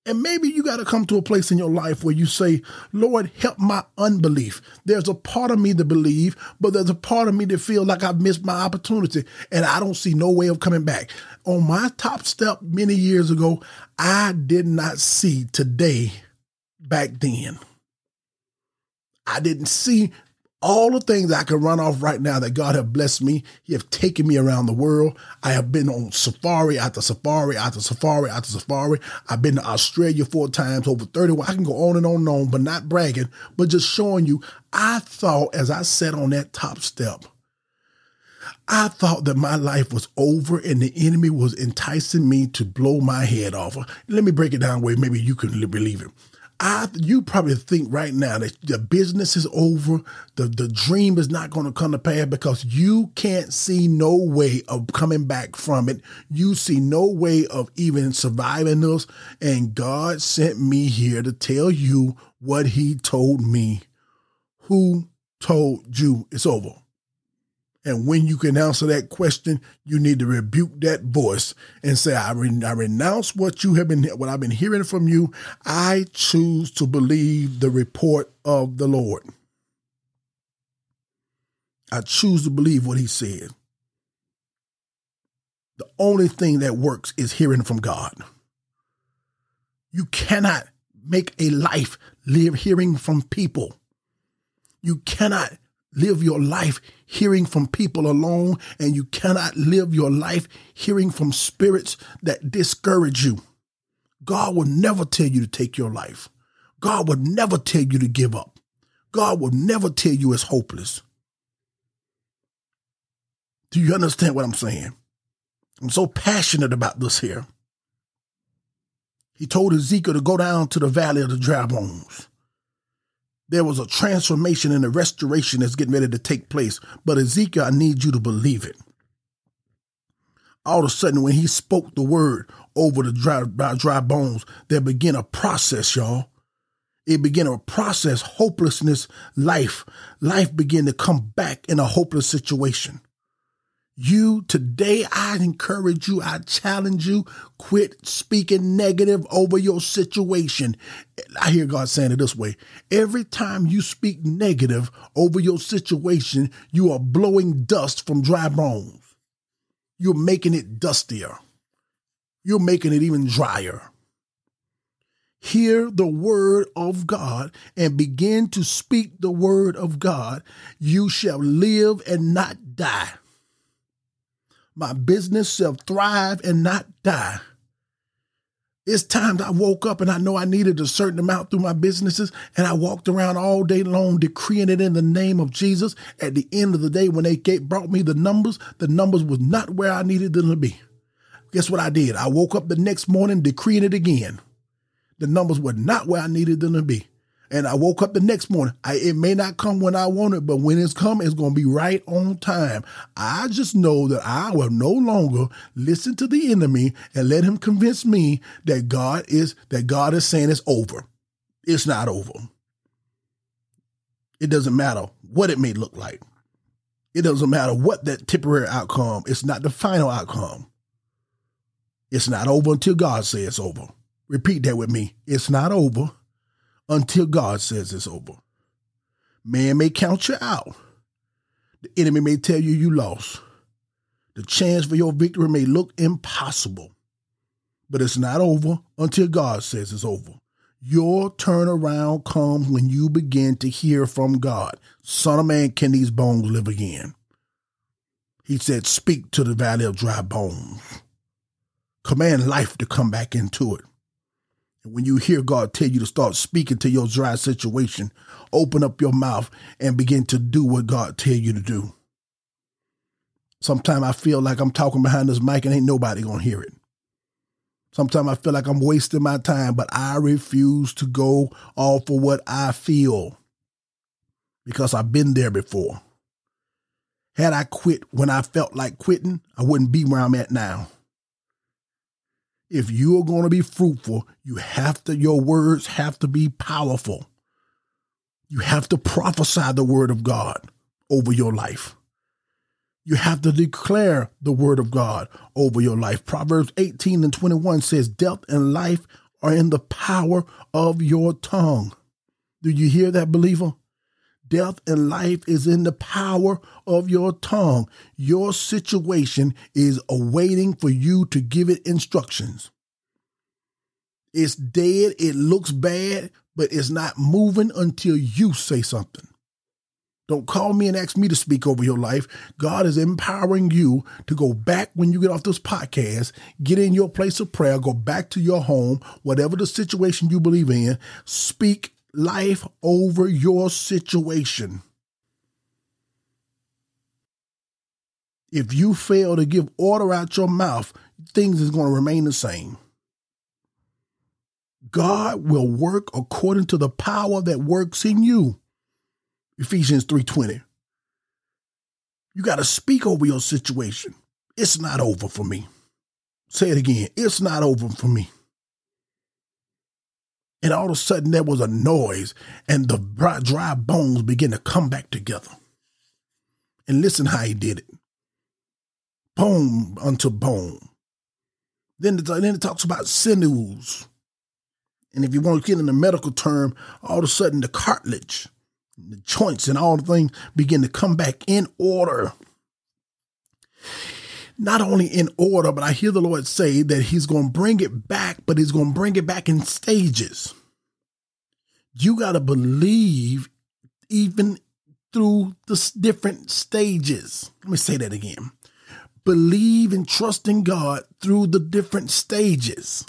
And 0.05 0.21
maybe 0.21 0.49
you 0.49 0.63
got 0.63 0.77
to 0.77 0.85
come 0.85 1.05
to 1.05 1.17
a 1.17 1.21
place 1.21 1.49
in 1.49 1.57
your 1.57 1.69
life 1.69 2.03
where 2.03 2.13
you 2.13 2.25
say, 2.25 2.61
Lord, 2.91 3.31
help 3.39 3.57
my 3.57 3.83
unbelief. 3.97 4.61
There's 4.83 5.07
a 5.07 5.13
part 5.13 5.49
of 5.49 5.59
me 5.59 5.73
to 5.75 5.85
believe, 5.85 6.35
but 6.59 6.73
there's 6.73 6.89
a 6.89 6.95
part 6.95 7.29
of 7.29 7.35
me 7.35 7.45
that 7.45 7.59
feel 7.59 7.85
like 7.85 8.03
I've 8.03 8.19
missed 8.19 8.43
my 8.43 8.53
opportunity 8.53 9.23
and 9.49 9.63
I 9.63 9.79
don't 9.79 9.93
see 9.93 10.13
no 10.13 10.29
way 10.29 10.47
of 10.47 10.59
coming 10.59 10.83
back. 10.83 11.09
On 11.45 11.65
my 11.65 11.89
top 11.97 12.25
step 12.25 12.61
many 12.61 12.95
years 12.95 13.31
ago, 13.31 13.61
I 13.97 14.33
did 14.33 14.67
not 14.67 14.99
see 14.99 15.45
today 15.45 16.11
back 16.81 17.11
then. 17.19 17.57
I 19.25 19.39
didn't 19.39 19.67
see 19.67 20.11
all 20.63 20.89
the 20.91 21.01
things 21.01 21.29
I 21.31 21.43
can 21.43 21.59
run 21.59 21.81
off 21.81 22.01
right 22.01 22.21
now 22.21 22.39
that 22.39 22.53
God 22.53 22.75
have 22.75 22.93
blessed 22.93 23.21
me. 23.21 23.43
He 23.63 23.73
have 23.73 23.89
taken 23.89 24.25
me 24.25 24.37
around 24.37 24.65
the 24.65 24.73
world. 24.73 25.19
I 25.43 25.51
have 25.51 25.73
been 25.73 25.89
on 25.89 26.13
safari 26.13 26.79
after 26.79 27.01
safari 27.01 27.57
after 27.57 27.81
safari 27.81 28.29
after 28.29 28.49
safari. 28.49 28.99
I've 29.29 29.41
been 29.41 29.55
to 29.55 29.65
Australia 29.65 30.23
four 30.23 30.47
times, 30.47 30.87
over 30.87 31.03
31. 31.03 31.47
I 31.49 31.53
can 31.53 31.65
go 31.65 31.89
on 31.89 31.97
and 31.97 32.05
on 32.05 32.15
and 32.15 32.29
on, 32.29 32.49
but 32.49 32.61
not 32.61 32.87
bragging, 32.87 33.27
but 33.57 33.67
just 33.67 33.89
showing 33.89 34.25
you. 34.25 34.41
I 34.71 34.99
thought 34.99 35.53
as 35.53 35.69
I 35.69 35.81
sat 35.81 36.13
on 36.13 36.29
that 36.29 36.53
top 36.53 36.79
step, 36.79 37.25
I 38.69 38.87
thought 38.87 39.25
that 39.25 39.35
my 39.35 39.57
life 39.57 39.91
was 39.91 40.07
over 40.15 40.59
and 40.59 40.81
the 40.81 40.93
enemy 40.95 41.29
was 41.29 41.53
enticing 41.59 42.29
me 42.29 42.47
to 42.47 42.63
blow 42.63 43.01
my 43.01 43.25
head 43.25 43.53
off. 43.53 43.75
Let 44.07 44.23
me 44.23 44.31
break 44.31 44.53
it 44.53 44.59
down 44.59 44.81
where 44.81 44.95
maybe 44.95 45.21
you 45.21 45.35
can 45.35 45.49
believe 45.69 46.01
it. 46.01 46.07
I 46.65 46.87
you 46.95 47.21
probably 47.21 47.55
think 47.55 47.91
right 47.91 48.13
now 48.13 48.37
that 48.37 48.55
the 48.61 48.77
business 48.77 49.35
is 49.35 49.45
over, 49.51 49.99
the, 50.37 50.45
the 50.45 50.69
dream 50.69 51.17
is 51.17 51.29
not 51.29 51.49
going 51.49 51.65
to 51.65 51.73
come 51.73 51.91
to 51.91 51.99
pass 51.99 52.25
because 52.25 52.63
you 52.63 53.11
can't 53.15 53.51
see 53.51 53.89
no 53.89 54.15
way 54.15 54.61
of 54.69 54.87
coming 54.93 55.25
back 55.25 55.57
from 55.57 55.89
it. 55.89 55.99
You 56.31 56.55
see 56.55 56.79
no 56.79 57.05
way 57.05 57.45
of 57.47 57.69
even 57.75 58.13
surviving 58.13 58.79
this. 58.79 59.05
And 59.41 59.75
God 59.75 60.21
sent 60.21 60.57
me 60.57 60.87
here 60.87 61.21
to 61.21 61.33
tell 61.33 61.69
you 61.69 62.15
what 62.39 62.65
he 62.67 62.95
told 62.95 63.45
me. 63.45 63.81
Who 64.59 65.09
told 65.41 65.99
you 65.99 66.29
it's 66.31 66.45
over? 66.45 66.75
And 67.85 68.07
when 68.07 68.25
you 68.25 68.37
can 68.37 68.57
answer 68.57 68.85
that 68.87 69.09
question, 69.09 69.59
you 69.83 69.99
need 69.99 70.19
to 70.19 70.25
rebuke 70.25 70.79
that 70.81 71.01
voice 71.01 71.53
and 71.83 71.97
say, 71.97 72.15
I, 72.15 72.29
I 72.29 72.71
renounce 72.71 73.35
what 73.35 73.63
you 73.63 73.73
have 73.73 73.89
been, 73.89 74.03
what 74.15 74.29
I've 74.29 74.39
been 74.39 74.51
hearing 74.51 74.85
from 74.85 75.09
you. 75.09 75.33
I 75.65 76.05
choose 76.13 76.71
to 76.71 76.87
believe 76.87 77.59
the 77.59 77.69
report 77.69 78.31
of 78.45 78.77
the 78.77 78.87
Lord. 78.87 79.23
I 81.91 82.01
choose 82.01 82.45
to 82.45 82.49
believe 82.49 82.87
what 82.87 82.97
he 82.97 83.05
said. 83.05 83.49
The 85.77 85.85
only 85.99 86.29
thing 86.29 86.59
that 86.59 86.77
works 86.77 87.13
is 87.17 87.33
hearing 87.33 87.63
from 87.63 87.77
God. 87.77 88.13
You 89.91 90.05
cannot 90.05 90.67
make 91.05 91.33
a 91.37 91.49
life 91.49 91.97
live 92.25 92.55
hearing 92.55 92.95
from 92.95 93.23
people. 93.23 93.75
You 94.81 94.97
cannot 94.97 95.53
live 95.95 96.23
your 96.23 96.41
life 96.41 96.79
hearing 97.05 97.45
from 97.45 97.67
people 97.67 98.09
alone, 98.09 98.57
and 98.79 98.95
you 98.95 99.05
cannot 99.05 99.55
live 99.55 99.93
your 99.93 100.11
life 100.11 100.47
hearing 100.73 101.11
from 101.11 101.31
spirits 101.31 101.97
that 102.21 102.51
discourage 102.51 103.25
you. 103.25 103.39
God 104.23 104.55
will 104.55 104.65
never 104.65 105.05
tell 105.05 105.27
you 105.27 105.41
to 105.41 105.47
take 105.47 105.77
your 105.77 105.91
life. 105.91 106.29
God 106.79 107.07
will 107.07 107.17
never 107.17 107.57
tell 107.57 107.81
you 107.81 107.99
to 107.99 108.07
give 108.07 108.35
up. 108.35 108.59
God 109.11 109.39
will 109.39 109.51
never 109.51 109.89
tell 109.89 110.13
you 110.13 110.33
it's 110.33 110.43
hopeless. 110.43 111.01
Do 113.71 113.79
you 113.79 113.93
understand 113.93 114.35
what 114.35 114.45
I'm 114.45 114.53
saying? 114.53 114.95
I'm 115.81 115.89
so 115.89 116.07
passionate 116.07 116.73
about 116.73 116.99
this 116.99 117.19
here. 117.19 117.45
He 119.33 119.47
told 119.47 119.73
Ezekiel 119.73 120.13
to 120.13 120.21
go 120.21 120.37
down 120.37 120.67
to 120.69 120.79
the 120.79 120.87
valley 120.87 121.21
of 121.21 121.29
the 121.29 121.37
dry 121.37 121.65
bones 121.65 122.27
there 123.49 123.63
was 123.63 123.79
a 123.79 123.85
transformation 123.85 124.71
and 124.71 124.85
a 124.85 124.89
restoration 124.89 125.59
that's 125.59 125.75
getting 125.75 125.93
ready 125.93 126.07
to 126.07 126.19
take 126.19 126.49
place. 126.49 126.79
But 127.05 127.17
Ezekiel, 127.17 127.65
I 127.65 127.69
need 127.69 128.03
you 128.03 128.11
to 128.11 128.19
believe 128.19 128.65
it. 128.65 128.77
All 130.65 130.79
of 130.79 130.85
a 130.85 130.89
sudden, 130.89 131.21
when 131.21 131.33
he 131.33 131.47
spoke 131.47 131.93
the 131.93 132.03
word 132.03 132.49
over 132.75 133.03
the 133.03 133.11
dry, 133.11 133.43
dry, 133.75 133.99
bones, 133.99 134.45
there 134.69 134.81
began 134.81 135.15
a 135.15 135.23
process, 135.23 135.95
y'all. 135.95 136.29
It 137.05 137.21
began 137.21 137.47
a 137.47 137.57
process, 137.57 138.21
hopelessness, 138.21 139.09
life. 139.35 139.83
Life 140.21 140.55
began 140.55 140.85
to 140.85 140.93
come 140.93 141.33
back 141.35 141.67
in 141.67 141.79
a 141.79 141.83
hopeless 141.83 142.27
situation. 142.27 143.01
You 143.95 144.41
today, 144.47 145.05
I 145.11 145.35
encourage 145.35 146.07
you, 146.07 146.19
I 146.19 146.39
challenge 146.39 147.07
you, 147.07 147.25
quit 147.59 148.07
speaking 148.07 148.75
negative 148.75 149.23
over 149.29 149.55
your 149.55 149.81
situation. 149.81 150.75
I 151.39 151.51
hear 151.51 151.67
God 151.67 151.89
saying 151.89 152.11
it 152.11 152.17
this 152.17 152.35
way. 152.35 152.55
Every 152.89 153.23
time 153.23 153.67
you 153.67 153.83
speak 153.83 154.25
negative 154.25 154.89
over 155.15 155.39
your 155.39 155.59
situation, 155.59 156.49
you 156.71 156.91
are 156.91 156.99
blowing 156.99 157.65
dust 157.65 158.07
from 158.07 158.23
dry 158.23 158.49
bones. 158.49 158.99
You're 159.99 160.15
making 160.15 160.55
it 160.55 160.79
dustier. 160.79 161.37
You're 162.43 162.59
making 162.59 162.93
it 162.93 163.03
even 163.03 163.27
drier. 163.27 163.91
Hear 165.39 165.91
the 165.91 166.07
word 166.07 166.67
of 166.75 167.05
God 167.05 167.53
and 167.77 167.95
begin 167.95 168.49
to 168.49 168.63
speak 168.63 169.19
the 169.19 169.31
word 169.31 169.75
of 169.75 169.99
God. 169.99 170.41
You 170.79 171.09
shall 171.09 171.37
live 171.37 172.01
and 172.07 172.33
not 172.33 172.75
die 172.75 173.11
my 174.75 174.93
business 174.93 175.53
shall 175.53 175.73
thrive 175.73 176.41
and 176.43 176.63
not 176.63 176.85
die. 177.03 177.39
It's 178.85 179.03
times 179.03 179.41
I 179.41 179.49
woke 179.49 179.85
up 179.85 180.01
and 180.01 180.11
I 180.11 180.17
know 180.17 180.35
I 180.35 180.43
needed 180.43 180.79
a 180.79 180.87
certain 180.87 181.19
amount 181.19 181.49
through 181.49 181.59
my 181.59 181.71
businesses, 181.71 182.33
and 182.57 182.67
I 182.67 182.73
walked 182.73 183.07
around 183.07 183.37
all 183.37 183.63
day 183.63 183.81
long 183.81 184.17
decreeing 184.17 184.67
it 184.67 184.81
in 184.81 184.91
the 184.91 185.01
name 185.01 185.39
of 185.39 185.51
Jesus. 185.51 185.95
At 186.19 186.35
the 186.35 186.47
end 186.51 186.75
of 186.75 186.81
the 186.81 186.89
day, 186.89 187.07
when 187.07 187.23
they 187.23 187.37
brought 187.59 187.89
me 187.89 188.01
the 188.01 188.13
numbers, 188.13 188.59
the 188.79 188.89
numbers 188.89 189.23
was 189.23 189.39
not 189.39 189.69
where 189.69 189.91
I 189.91 190.03
needed 190.03 190.33
them 190.33 190.49
to 190.49 190.57
be. 190.57 190.81
Guess 191.53 191.69
what 191.69 191.79
I 191.79 191.89
did? 191.89 192.17
I 192.17 192.27
woke 192.27 192.55
up 192.55 192.67
the 192.67 192.75
next 192.75 193.07
morning 193.07 193.41
decreeing 193.41 193.83
it 193.83 193.93
again. 193.93 194.41
The 195.19 195.27
numbers 195.27 195.59
were 195.61 195.73
not 195.73 196.07
where 196.07 196.21
I 196.21 196.27
needed 196.27 196.59
them 196.59 196.73
to 196.73 196.81
be. 196.81 197.07
And 197.53 197.67
I 197.67 197.75
woke 197.75 198.01
up 198.01 198.15
the 198.15 198.19
next 198.19 198.49
morning. 198.49 198.73
I, 198.83 198.95
it 198.95 199.15
may 199.15 199.35
not 199.35 199.57
come 199.57 199.79
when 199.79 199.95
I 199.95 200.07
want 200.07 200.33
it, 200.33 200.43
but 200.43 200.57
when 200.57 200.79
it's 200.79 200.91
come, 200.91 201.21
it's 201.21 201.35
going 201.35 201.51
to 201.51 201.55
be 201.55 201.65
right 201.65 202.01
on 202.07 202.39
time. 202.39 202.83
I 203.15 203.47
just 203.47 203.75
know 203.75 204.07
that 204.07 204.25
I 204.25 204.49
will 204.49 204.71
no 204.71 204.89
longer 204.89 205.45
listen 205.75 206.15
to 206.15 206.25
the 206.25 206.51
enemy 206.51 206.93
and 207.13 207.29
let 207.29 207.43
him 207.43 207.57
convince 207.57 208.05
me 208.05 208.41
that 208.65 208.89
God 208.89 209.25
is 209.27 209.53
that 209.69 209.85
God 209.85 210.15
is 210.15 210.25
saying 210.25 210.49
it's 210.49 210.63
over. 210.65 211.05
It's 211.63 211.85
not 211.85 212.07
over. 212.07 212.33
It 214.41 214.49
doesn't 214.49 214.75
matter 214.75 215.05
what 215.21 215.51
it 215.51 215.59
may 215.59 215.73
look 215.73 215.95
like. 215.95 216.23
It 217.13 217.21
doesn't 217.21 217.51
matter 217.51 217.75
what 217.75 218.05
that 218.05 218.27
temporary 218.27 218.67
outcome. 218.67 219.25
It's 219.27 219.45
not 219.45 219.61
the 219.61 219.69
final 219.69 220.09
outcome. 220.09 220.71
It's 222.09 222.27
not 222.27 222.47
over 222.47 222.71
until 222.71 222.95
God 222.95 223.25
says 223.25 223.47
it's 223.47 223.59
over. 223.59 223.89
Repeat 224.27 224.63
that 224.63 224.75
with 224.75 224.89
me. 224.89 225.13
It's 225.27 225.51
not 225.51 225.71
over 225.71 226.09
until 226.89 227.25
God 227.25 227.61
says 227.61 227.93
it's 227.93 228.07
over. 228.07 228.33
Man 229.43 229.77
may 229.77 229.89
count 229.89 230.29
you 230.29 230.35
out. 230.41 230.75
The 231.81 231.91
enemy 231.97 232.21
may 232.21 232.37
tell 232.37 232.59
you 232.59 232.71
you 232.71 232.89
lost. 232.89 233.41
The 234.35 234.43
chance 234.43 234.85
for 234.85 234.95
your 234.95 235.13
victory 235.13 235.49
may 235.49 235.65
look 235.65 235.93
impossible. 235.97 236.95
But 237.89 238.01
it's 238.01 238.17
not 238.17 238.41
over 238.41 238.79
until 238.97 239.27
God 239.27 239.63
says 239.63 239.91
it's 239.91 240.05
over. 240.05 240.31
Your 240.81 241.31
turnaround 241.31 242.25
comes 242.25 242.67
when 242.67 242.89
you 242.89 243.09
begin 243.09 243.55
to 243.57 243.69
hear 243.69 244.05
from 244.05 244.39
God. 244.39 244.77
Son 245.01 245.39
of 245.39 245.45
man, 245.45 245.71
can 245.71 245.91
these 245.91 246.11
bones 246.11 246.43
live 246.43 246.67
again? 246.67 247.13
He 248.43 248.57
said, 248.57 248.85
Speak 248.85 249.31
to 249.31 249.43
the 249.43 249.53
valley 249.53 249.85
of 249.85 249.95
dry 249.95 250.21
bones. 250.21 251.01
Command 252.03 252.47
life 252.47 252.77
to 252.77 252.85
come 252.85 253.09
back 253.09 253.33
into 253.35 253.75
it. 253.75 253.85
And 254.83 254.93
when 254.93 255.05
you 255.05 255.17
hear 255.17 255.41
God 255.41 255.73
tell 255.73 255.87
you 255.87 255.99
to 255.99 256.05
start 256.05 256.35
speaking 256.35 256.77
to 256.79 256.89
your 256.89 257.07
dry 257.07 257.35
situation, 257.35 258.11
open 258.51 258.83
up 258.83 258.99
your 258.99 259.13
mouth 259.13 259.49
and 259.79 259.97
begin 259.97 260.25
to 260.25 260.39
do 260.39 260.63
what 260.65 260.87
God 260.87 261.17
tell 261.17 261.33
you 261.33 261.53
to 261.53 261.61
do. 261.61 261.93
Sometimes 263.61 264.03
I 264.03 264.11
feel 264.11 264.41
like 264.41 264.59
I'm 264.59 264.71
talking 264.71 265.01
behind 265.01 265.29
this 265.29 265.41
mic 265.41 265.63
and 265.65 265.73
ain't 265.73 265.85
nobody 265.85 266.21
gonna 266.21 266.43
hear 266.43 266.61
it. 266.61 266.73
Sometimes 267.93 268.27
I 268.27 268.35
feel 268.35 268.51
like 268.51 268.67
I'm 268.67 268.79
wasting 268.79 269.23
my 269.23 269.37
time, 269.37 269.75
but 269.75 269.87
I 269.91 270.17
refuse 270.17 270.93
to 270.95 271.05
go 271.05 271.51
off 271.75 272.07
for 272.07 272.19
what 272.19 272.41
I 272.45 272.71
feel 272.71 273.37
because 274.65 274.93
I've 274.93 275.11
been 275.11 275.33
there 275.33 275.51
before. 275.51 276.01
Had 277.35 277.53
I 277.53 277.63
quit 277.63 278.03
when 278.11 278.29
I 278.29 278.41
felt 278.41 278.75
like 278.75 278.97
quitting, 278.97 279.41
I 279.57 279.63
wouldn't 279.63 279.91
be 279.91 280.03
where 280.03 280.19
I'm 280.19 280.35
at 280.35 280.51
now 280.51 280.89
if 282.69 282.89
you 282.89 283.19
are 283.19 283.25
going 283.25 283.43
to 283.43 283.49
be 283.49 283.61
fruitful, 283.61 284.27
you 284.43 284.55
have 284.55 285.03
to, 285.05 285.15
your 285.15 285.39
words 285.39 285.87
have 285.87 286.17
to 286.19 286.27
be 286.27 286.49
powerful. 286.49 287.29
You 288.49 288.59
have 288.59 288.89
to 288.89 288.97
prophesy 288.97 289.71
the 289.73 289.83
word 289.83 290.11
of 290.11 290.23
God 290.23 290.69
over 291.09 291.31
your 291.31 291.53
life. 291.53 291.95
You 293.05 293.15
have 293.15 293.41
to 293.41 293.51
declare 293.51 294.31
the 294.41 294.51
word 294.51 294.79
of 294.79 294.89
God 294.89 295.27
over 295.55 295.81
your 295.81 295.97
life. 295.97 296.25
Proverbs 296.25 296.71
18 296.77 297.23
and 297.23 297.33
21 297.33 297.81
says, 297.81 298.07
Death 298.07 298.39
and 298.47 298.73
life 298.73 299.01
are 299.41 299.53
in 299.53 299.69
the 299.69 299.79
power 299.79 300.45
of 300.73 301.01
your 301.01 301.33
tongue. 301.33 301.93
Do 302.61 302.69
you 302.69 302.89
hear 302.89 303.11
that, 303.11 303.31
believer? 303.31 303.73
Death 304.53 304.81
and 304.85 305.09
life 305.09 305.39
is 305.47 305.65
in 305.65 305.81
the 305.81 305.91
power 305.91 306.61
of 306.85 307.09
your 307.09 307.33
tongue. 307.33 307.89
Your 308.15 308.53
situation 308.53 309.55
is 309.73 309.99
awaiting 310.07 310.75
for 310.75 310.91
you 310.91 311.25
to 311.31 311.41
give 311.41 311.69
it 311.69 311.87
instructions. 311.87 312.69
It's 314.31 314.53
dead, 314.53 315.15
it 315.17 315.33
looks 315.33 315.71
bad, 315.71 316.29
but 316.55 316.71
it's 316.71 316.91
not 316.91 317.17
moving 317.17 317.71
until 317.75 318.15
you 318.15 318.53
say 318.53 318.83
something. 318.83 319.27
Don't 320.27 320.45
call 320.45 320.73
me 320.73 320.87
and 320.87 320.95
ask 320.95 321.17
me 321.17 321.27
to 321.29 321.35
speak 321.35 321.65
over 321.65 321.83
your 321.83 321.97
life. 321.97 322.27
God 322.59 322.85
is 322.85 322.99
empowering 322.99 323.71
you 323.71 324.05
to 324.27 324.35
go 324.35 324.53
back 324.53 324.91
when 324.93 325.11
you 325.11 325.19
get 325.19 325.31
off 325.31 325.41
this 325.41 325.57
podcast, 325.57 326.31
get 326.61 326.77
in 326.77 326.93
your 326.93 327.09
place 327.09 327.39
of 327.39 327.51
prayer, 327.51 327.79
go 327.79 327.93
back 327.93 328.29
to 328.29 328.39
your 328.39 328.61
home, 328.61 328.99
whatever 329.23 329.55
the 329.55 329.65
situation 329.65 330.29
you 330.29 330.39
believe 330.39 330.69
in, 330.69 330.99
speak 331.25 331.95
life 332.13 332.67
over 332.81 333.27
your 333.27 333.69
situation. 333.69 334.81
If 338.51 338.73
you 338.73 338.93
fail 338.93 339.35
to 339.35 339.45
give 339.45 339.69
order 339.77 340.13
out 340.13 340.37
your 340.37 340.47
mouth, 340.47 340.93
things 341.33 341.59
is 341.59 341.71
going 341.71 341.87
to 341.87 341.93
remain 341.93 342.25
the 342.25 342.33
same. 342.33 342.77
God 344.91 345.43
will 345.43 345.67
work 345.67 346.09
according 346.13 346.65
to 346.65 346.77
the 346.77 346.89
power 346.89 347.41
that 347.41 347.59
works 347.59 348.05
in 348.05 348.21
you. 348.21 348.59
Ephesians 349.57 350.05
3:20. 350.05 350.61
You 352.35 352.43
got 352.43 352.57
to 352.57 352.63
speak 352.63 353.05
over 353.07 353.25
your 353.25 353.39
situation. 353.39 354.13
It's 354.55 354.79
not 354.79 354.99
over 354.99 355.27
for 355.27 355.43
me. 355.43 355.67
Say 356.47 356.69
it 356.69 356.77
again. 356.77 357.07
It's 357.15 357.41
not 357.41 357.63
over 357.63 357.89
for 357.89 358.07
me. 358.07 358.29
And 360.63 360.73
all 360.73 360.85
of 360.85 360.91
a 360.91 360.95
sudden, 360.95 361.31
there 361.31 361.43
was 361.43 361.59
a 361.59 361.67
noise, 361.67 362.33
and 362.67 362.87
the 362.87 362.97
dry 363.43 363.75
bones 363.75 364.23
began 364.23 364.51
to 364.51 364.57
come 364.57 364.89
back 364.89 365.11
together. 365.11 365.51
And 366.87 367.01
listen 367.01 367.27
how 367.27 367.43
he 367.43 367.53
did 367.53 367.79
it 367.79 367.85
bone 369.35 369.97
unto 370.01 370.29
bone. 370.29 370.79
Then, 371.99 372.17
then 372.17 372.55
it 372.55 372.61
talks 372.61 372.83
about 372.83 373.07
sinews. 373.07 374.07
And 375.13 375.25
if 375.25 375.33
you 375.33 375.41
want 375.41 375.63
to 375.63 375.67
get 375.67 375.79
in 375.79 375.85
the 375.85 375.93
medical 375.93 376.31
term, 376.31 376.75
all 377.01 377.19
of 377.19 377.23
a 377.23 377.27
sudden 377.27 377.61
the 377.61 377.67
cartilage, 377.67 378.47
the 378.97 379.17
joints, 379.17 379.67
and 379.67 379.77
all 379.77 379.97
the 379.97 380.03
things 380.03 380.31
begin 380.55 380.81
to 380.81 380.89
come 380.89 381.15
back 381.15 381.43
in 381.47 381.67
order. 381.77 382.33
Not 384.57 384.81
only 384.81 385.07
in 385.07 385.29
order, 385.37 385.71
but 385.71 385.83
I 385.83 385.91
hear 385.91 386.11
the 386.11 386.21
Lord 386.21 386.47
say 386.47 386.81
that 386.83 387.03
He's 387.03 387.25
going 387.25 387.47
to 387.47 387.51
bring 387.51 387.79
it 387.79 388.07
back, 388.07 388.37
but 388.45 388.57
He's 388.57 388.71
going 388.71 388.89
to 388.89 388.93
bring 388.93 389.15
it 389.15 389.25
back 389.25 389.49
in 389.49 389.61
stages. 389.61 390.53
You 391.93 392.17
got 392.17 392.33
to 392.33 392.39
believe 392.39 393.49
even 394.09 394.59
through 395.11 395.55
the 395.67 395.91
different 395.99 396.51
stages. 396.51 397.51
Let 397.63 397.71
me 397.71 397.77
say 397.77 397.97
that 397.97 398.13
again. 398.13 398.51
Believe 399.25 399.93
and 399.93 400.07
trust 400.07 400.47
in 400.47 400.63
God 400.63 401.03
through 401.21 401.47
the 401.47 401.59
different 401.59 402.11
stages. 402.11 403.05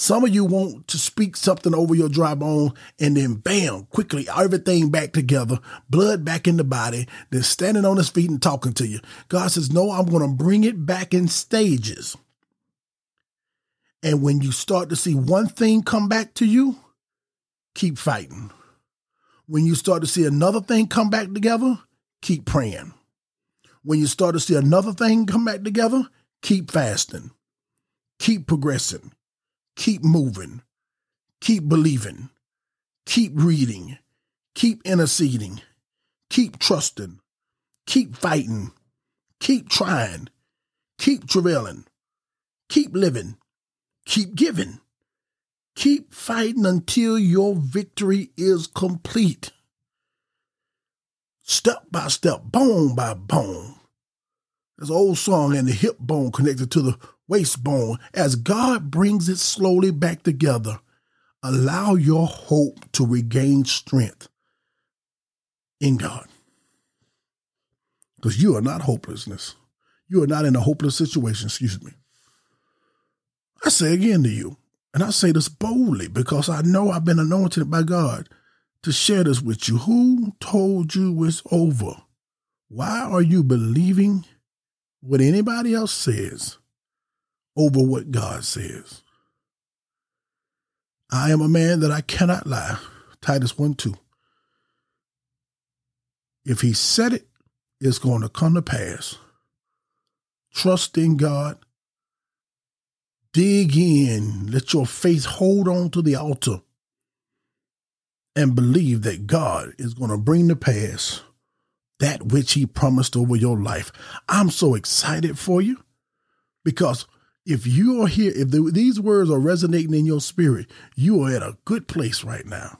Some 0.00 0.22
of 0.24 0.32
you 0.32 0.44
want 0.44 0.86
to 0.86 0.96
speak 0.96 1.36
something 1.36 1.74
over 1.74 1.92
your 1.92 2.08
dry 2.08 2.36
bone 2.36 2.70
and 3.00 3.16
then 3.16 3.34
bam, 3.34 3.86
quickly 3.86 4.28
everything 4.28 4.90
back 4.90 5.12
together, 5.12 5.58
blood 5.90 6.24
back 6.24 6.46
in 6.46 6.56
the 6.56 6.62
body, 6.62 7.08
then 7.30 7.42
standing 7.42 7.84
on 7.84 7.96
his 7.96 8.08
feet 8.08 8.30
and 8.30 8.40
talking 8.40 8.72
to 8.74 8.86
you. 8.86 9.00
God 9.28 9.50
says, 9.50 9.72
No, 9.72 9.90
I'm 9.90 10.06
going 10.06 10.22
to 10.22 10.32
bring 10.32 10.62
it 10.62 10.86
back 10.86 11.14
in 11.14 11.26
stages. 11.26 12.16
And 14.00 14.22
when 14.22 14.40
you 14.40 14.52
start 14.52 14.88
to 14.90 14.96
see 14.96 15.16
one 15.16 15.48
thing 15.48 15.82
come 15.82 16.08
back 16.08 16.32
to 16.34 16.46
you, 16.46 16.76
keep 17.74 17.98
fighting. 17.98 18.52
When 19.46 19.66
you 19.66 19.74
start 19.74 20.02
to 20.02 20.06
see 20.06 20.24
another 20.24 20.60
thing 20.60 20.86
come 20.86 21.10
back 21.10 21.32
together, 21.32 21.76
keep 22.22 22.44
praying. 22.44 22.94
When 23.82 23.98
you 23.98 24.06
start 24.06 24.34
to 24.36 24.40
see 24.40 24.54
another 24.54 24.92
thing 24.92 25.26
come 25.26 25.44
back 25.44 25.64
together, 25.64 26.04
keep 26.40 26.70
fasting. 26.70 27.32
Keep 28.20 28.46
progressing. 28.46 29.10
Keep 29.78 30.02
moving. 30.02 30.62
Keep 31.40 31.68
believing. 31.68 32.30
Keep 33.06 33.32
reading. 33.36 33.96
Keep 34.56 34.82
interceding. 34.84 35.62
Keep 36.28 36.58
trusting. 36.58 37.20
Keep 37.86 38.16
fighting. 38.16 38.72
Keep 39.38 39.68
trying. 39.68 40.28
Keep 40.98 41.28
travailing. 41.28 41.84
Keep 42.68 42.92
living. 42.92 43.36
Keep 44.04 44.34
giving. 44.34 44.80
Keep 45.76 46.12
fighting 46.12 46.66
until 46.66 47.16
your 47.16 47.54
victory 47.54 48.30
is 48.36 48.66
complete. 48.66 49.52
Step 51.44 51.84
by 51.88 52.08
step, 52.08 52.42
bone 52.42 52.96
by 52.96 53.14
bone. 53.14 53.76
There's 54.76 54.90
an 54.90 54.96
old 54.96 55.18
song, 55.18 55.56
and 55.56 55.68
the 55.68 55.72
hip 55.72 55.98
bone 56.00 56.32
connected 56.32 56.72
to 56.72 56.82
the 56.82 56.98
waist 57.28 57.62
bone. 57.62 57.98
As 58.14 58.34
God 58.34 58.90
brings 58.90 59.28
it 59.28 59.38
slowly 59.38 59.90
back 59.90 60.22
together, 60.22 60.80
allow 61.42 61.94
your 61.94 62.26
hope 62.26 62.90
to 62.92 63.06
regain 63.06 63.64
strength 63.64 64.28
in 65.80 65.96
God. 65.96 66.26
Because 68.16 68.42
you 68.42 68.56
are 68.56 68.62
not 68.62 68.82
hopelessness. 68.82 69.54
You 70.08 70.22
are 70.22 70.26
not 70.26 70.44
in 70.44 70.56
a 70.56 70.60
hopeless 70.60 70.96
situation, 70.96 71.46
excuse 71.46 71.82
me. 71.82 71.92
I 73.64 73.68
say 73.68 73.92
again 73.92 74.22
to 74.22 74.28
you, 74.28 74.56
and 74.94 75.02
I 75.02 75.10
say 75.10 75.32
this 75.32 75.48
boldly 75.48 76.08
because 76.08 76.48
I 76.48 76.62
know 76.62 76.90
I've 76.90 77.04
been 77.04 77.18
anointed 77.18 77.70
by 77.70 77.82
God 77.82 78.28
to 78.82 78.92
share 78.92 79.24
this 79.24 79.42
with 79.42 79.68
you. 79.68 79.78
Who 79.78 80.32
told 80.40 80.94
you 80.94 81.24
it's 81.24 81.42
over? 81.50 82.02
Why 82.68 83.00
are 83.00 83.22
you 83.22 83.42
believing 83.42 84.24
what 85.00 85.20
anybody 85.20 85.74
else 85.74 85.92
says 85.92 86.57
over 87.58 87.82
what 87.82 88.10
God 88.10 88.44
says? 88.44 89.02
I 91.10 91.30
am 91.32 91.40
a 91.40 91.48
man 91.48 91.80
that 91.80 91.90
I 91.90 92.00
cannot 92.02 92.46
lie. 92.46 92.78
Titus 93.20 93.58
1 93.58 93.74
2. 93.74 93.94
If 96.44 96.60
he 96.60 96.72
said 96.72 97.12
it, 97.12 97.28
it's 97.80 97.98
going 97.98 98.22
to 98.22 98.28
come 98.28 98.54
to 98.54 98.62
pass. 98.62 99.16
Trust 100.54 100.96
in 100.96 101.16
God. 101.16 101.58
Dig 103.32 103.76
in. 103.76 104.50
Let 104.50 104.72
your 104.72 104.86
faith 104.86 105.24
hold 105.24 105.68
on 105.68 105.90
to 105.90 106.02
the 106.02 106.16
altar 106.16 106.62
and 108.34 108.54
believe 108.54 109.02
that 109.02 109.26
God 109.26 109.72
is 109.78 109.94
going 109.94 110.10
to 110.10 110.16
bring 110.16 110.48
to 110.48 110.56
pass 110.56 111.22
that 111.98 112.28
which 112.28 112.52
he 112.52 112.66
promised 112.66 113.16
over 113.16 113.36
your 113.36 113.58
life. 113.58 113.90
I'm 114.28 114.50
so 114.50 114.74
excited 114.74 115.38
for 115.38 115.60
you 115.60 115.82
because 116.64 117.06
if 117.48 117.66
you 117.66 118.02
are 118.02 118.06
here, 118.06 118.30
if 118.36 118.50
the, 118.50 118.70
these 118.70 119.00
words 119.00 119.30
are 119.30 119.38
resonating 119.40 119.94
in 119.94 120.04
your 120.04 120.20
spirit, 120.20 120.66
you 120.94 121.22
are 121.22 121.34
at 121.34 121.42
a 121.42 121.56
good 121.64 121.88
place 121.88 122.22
right 122.22 122.44
now. 122.44 122.78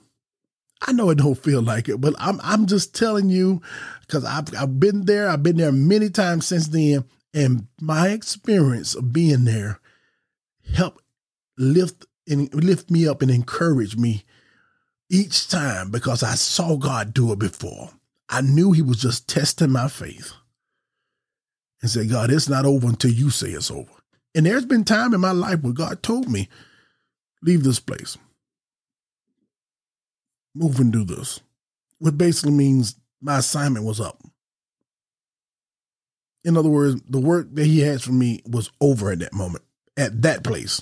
I 0.79 0.91
know 0.91 1.09
it 1.09 1.17
don't 1.17 1.35
feel 1.35 1.61
like 1.61 1.89
it, 1.89 1.99
but 1.99 2.13
I'm 2.19 2.39
I'm 2.41 2.67
just 2.67 2.95
telling 2.95 3.29
you 3.29 3.61
because 4.01 4.23
I've 4.23 4.55
I've 4.55 4.79
been 4.79 5.05
there. 5.05 5.27
I've 5.27 5.43
been 5.43 5.57
there 5.57 5.71
many 5.71 6.09
times 6.09 6.45
since 6.45 6.67
then, 6.67 7.03
and 7.33 7.67
my 7.81 8.09
experience 8.09 8.93
of 8.95 9.11
being 9.11 9.43
there 9.43 9.79
helped 10.73 11.01
lift 11.57 12.05
and 12.27 12.53
lift 12.53 12.91
me 12.91 13.07
up 13.07 13.23
and 13.23 13.31
encourage 13.31 13.97
me 13.97 14.23
each 15.09 15.49
time 15.49 15.89
because 15.89 16.21
I 16.21 16.35
saw 16.35 16.77
God 16.77 17.13
do 17.13 17.33
it 17.33 17.39
before. 17.39 17.89
I 18.29 18.41
knew 18.41 18.71
He 18.71 18.83
was 18.83 19.01
just 19.01 19.27
testing 19.27 19.71
my 19.71 19.87
faith 19.87 20.31
and 21.81 21.89
say, 21.89 22.05
God, 22.05 22.31
it's 22.31 22.47
not 22.47 22.65
over 22.65 22.87
until 22.87 23.11
you 23.11 23.31
say 23.31 23.49
it's 23.49 23.71
over. 23.71 23.98
And 24.35 24.45
there's 24.45 24.65
been 24.65 24.83
time 24.83 25.13
in 25.13 25.21
my 25.21 25.31
life 25.31 25.61
where 25.61 25.73
God 25.73 26.03
told 26.03 26.29
me, 26.29 26.49
leave 27.41 27.63
this 27.63 27.79
place 27.79 28.17
move 30.53 30.79
and 30.79 30.91
do 30.91 31.03
this, 31.03 31.39
which 31.99 32.17
basically 32.17 32.51
means 32.51 32.95
my 33.21 33.37
assignment 33.37 33.85
was 33.85 33.99
up. 33.99 34.21
In 36.43 36.57
other 36.57 36.69
words, 36.69 37.01
the 37.09 37.19
work 37.19 37.47
that 37.53 37.65
he 37.65 37.81
has 37.81 38.03
for 38.03 38.11
me 38.11 38.41
was 38.45 38.71
over 38.79 39.11
at 39.11 39.19
that 39.19 39.33
moment, 39.33 39.63
at 39.97 40.21
that 40.21 40.43
place. 40.43 40.81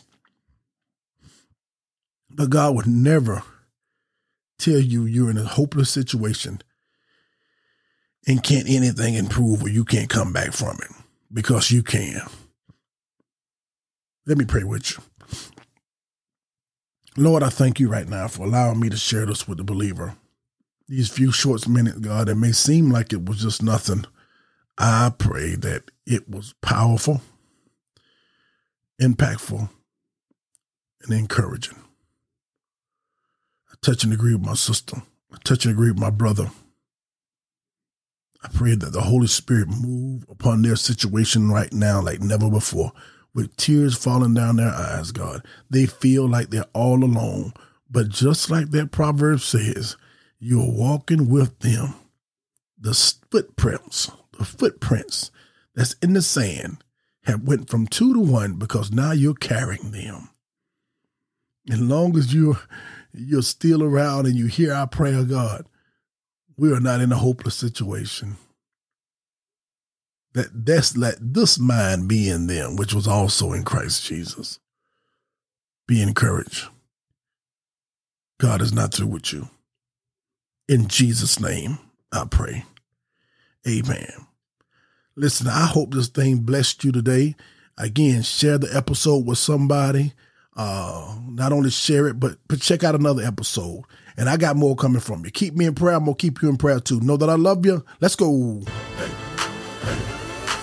But 2.29 2.49
God 2.49 2.75
would 2.75 2.87
never 2.87 3.43
tell 4.59 4.79
you 4.79 5.05
you're 5.05 5.31
in 5.31 5.37
a 5.37 5.43
hopeless 5.43 5.89
situation 5.89 6.61
and 8.27 8.43
can't 8.43 8.69
anything 8.69 9.15
improve 9.15 9.63
or 9.63 9.69
you 9.69 9.85
can't 9.85 10.09
come 10.09 10.33
back 10.33 10.53
from 10.53 10.77
it 10.81 10.91
because 11.33 11.71
you 11.71 11.81
can. 11.81 12.21
Let 14.27 14.37
me 14.37 14.43
pray 14.43 14.65
with 14.65 14.91
you. 14.91 15.03
Lord, 17.15 17.43
I 17.43 17.49
thank 17.49 17.79
you 17.79 17.87
right 17.87 18.07
now 18.07 18.27
for 18.27 18.45
allowing 18.45 18.77
me 18.77 18.89
to 18.89 18.97
share 18.97 19.25
this 19.25 19.47
with 19.47 19.57
the 19.57 19.63
believer. 19.63 20.17
These 20.89 21.09
few 21.09 21.31
short 21.31 21.65
minutes, 21.65 21.99
God, 21.99 22.27
it 22.27 22.35
may 22.35 22.51
seem 22.51 22.91
like 22.91 23.13
it 23.13 23.25
was 23.25 23.41
just 23.41 23.63
nothing. 23.63 24.03
I 24.77 25.13
pray 25.17 25.55
that 25.55 25.91
it 26.05 26.29
was 26.29 26.53
powerful, 26.61 27.21
impactful, 29.01 29.69
and 31.03 31.13
encouraging. 31.13 31.77
I 33.71 33.75
touch 33.81 34.03
and 34.03 34.11
agree 34.11 34.35
with 34.35 34.45
my 34.45 34.55
sister. 34.55 34.97
I 35.31 35.37
touch 35.45 35.63
and 35.63 35.73
agree 35.73 35.91
with 35.91 36.01
my 36.01 36.09
brother. 36.09 36.51
I 38.43 38.49
pray 38.49 38.75
that 38.75 38.91
the 38.91 39.01
Holy 39.01 39.27
Spirit 39.27 39.69
move 39.69 40.25
upon 40.29 40.63
their 40.63 40.75
situation 40.75 41.49
right 41.49 41.71
now 41.71 42.01
like 42.01 42.19
never 42.19 42.49
before 42.49 42.91
with 43.37 43.55
tears 43.55 43.95
falling 43.95 44.33
down 44.33 44.55
their 44.55 44.73
eyes, 44.73 45.11
God. 45.11 45.45
They 45.69 45.85
feel 45.85 46.27
like 46.27 46.49
they're 46.49 46.65
all 46.73 47.03
alone. 47.03 47.53
But 47.87 48.09
just 48.09 48.49
like 48.49 48.71
that 48.71 48.91
proverb 48.91 49.41
says, 49.41 49.95
you're 50.39 50.67
walking 50.67 51.29
with 51.29 51.59
them. 51.59 51.93
The 52.79 52.95
footprints, 53.29 54.09
the 54.39 54.43
footprints 54.43 55.29
that's 55.75 55.93
in 56.01 56.13
the 56.13 56.23
sand 56.23 56.83
have 57.25 57.43
went 57.43 57.69
from 57.69 57.85
two 57.85 58.11
to 58.15 58.19
one 58.19 58.53
because 58.53 58.91
now 58.91 59.11
you're 59.11 59.35
carrying 59.35 59.91
them. 59.91 60.31
As 61.69 61.79
long 61.79 62.17
as 62.17 62.33
you're 62.33 62.59
you're 63.13 63.43
still 63.43 63.83
around 63.83 64.25
and 64.25 64.35
you 64.35 64.47
hear 64.47 64.73
our 64.73 64.87
prayer, 64.87 65.23
God, 65.23 65.67
we 66.57 66.73
are 66.73 66.79
not 66.79 67.01
in 67.01 67.11
a 67.11 67.17
hopeless 67.17 67.53
situation 67.55 68.37
that 70.33 70.65
that's 70.65 70.95
let 70.95 71.15
this 71.19 71.59
mind 71.59 72.07
be 72.07 72.29
in 72.29 72.47
them, 72.47 72.75
which 72.75 72.93
was 72.93 73.07
also 73.07 73.53
in 73.53 73.63
Christ 73.63 74.05
Jesus. 74.05 74.59
Be 75.87 76.01
encouraged. 76.01 76.67
God 78.39 78.61
is 78.61 78.73
not 78.73 78.93
through 78.93 79.07
with 79.07 79.33
you. 79.33 79.49
In 80.67 80.87
Jesus' 80.87 81.39
name, 81.39 81.79
I 82.11 82.25
pray. 82.29 82.65
Amen. 83.67 84.27
Listen, 85.15 85.47
I 85.47 85.65
hope 85.65 85.93
this 85.93 86.09
thing 86.09 86.37
blessed 86.37 86.83
you 86.83 86.91
today. 86.91 87.35
Again, 87.77 88.21
share 88.21 88.57
the 88.57 88.69
episode 88.75 89.25
with 89.25 89.37
somebody. 89.37 90.13
Uh, 90.55 91.15
not 91.29 91.51
only 91.51 91.69
share 91.69 92.07
it, 92.07 92.19
but, 92.19 92.37
but 92.47 92.61
check 92.61 92.83
out 92.83 92.95
another 92.95 93.23
episode. 93.23 93.83
And 94.17 94.29
I 94.29 94.37
got 94.37 94.55
more 94.55 94.75
coming 94.75 94.99
from 94.99 95.23
you. 95.23 95.31
Keep 95.31 95.55
me 95.55 95.65
in 95.65 95.75
prayer. 95.75 95.95
I'm 95.95 96.05
going 96.05 96.15
to 96.15 96.21
keep 96.21 96.41
you 96.41 96.49
in 96.49 96.57
prayer 96.57 96.79
too. 96.79 96.99
Know 96.99 97.17
that 97.17 97.29
I 97.29 97.35
love 97.35 97.65
you. 97.65 97.83
Let's 97.99 98.15
go. 98.15 98.61
Hey, 98.97 100.16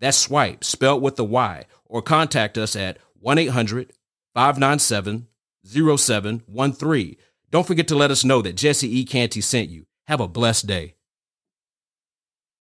That's 0.00 0.16
swipe, 0.16 0.64
spelled 0.64 1.02
with 1.02 1.16
the 1.16 1.24
Y, 1.24 1.66
or 1.84 2.02
contact 2.02 2.58
us 2.58 2.74
at 2.74 2.98
1 3.20 3.38
800 3.38 3.92
597 4.34 5.28
0713. 5.64 7.16
Don't 7.50 7.66
forget 7.66 7.88
to 7.88 7.96
let 7.96 8.10
us 8.10 8.24
know 8.24 8.42
that 8.42 8.56
Jesse 8.56 8.98
E. 8.98 9.04
Canty 9.04 9.40
sent 9.40 9.68
you. 9.68 9.84
Have 10.06 10.20
a 10.20 10.28
blessed 10.28 10.66
day. 10.66 10.94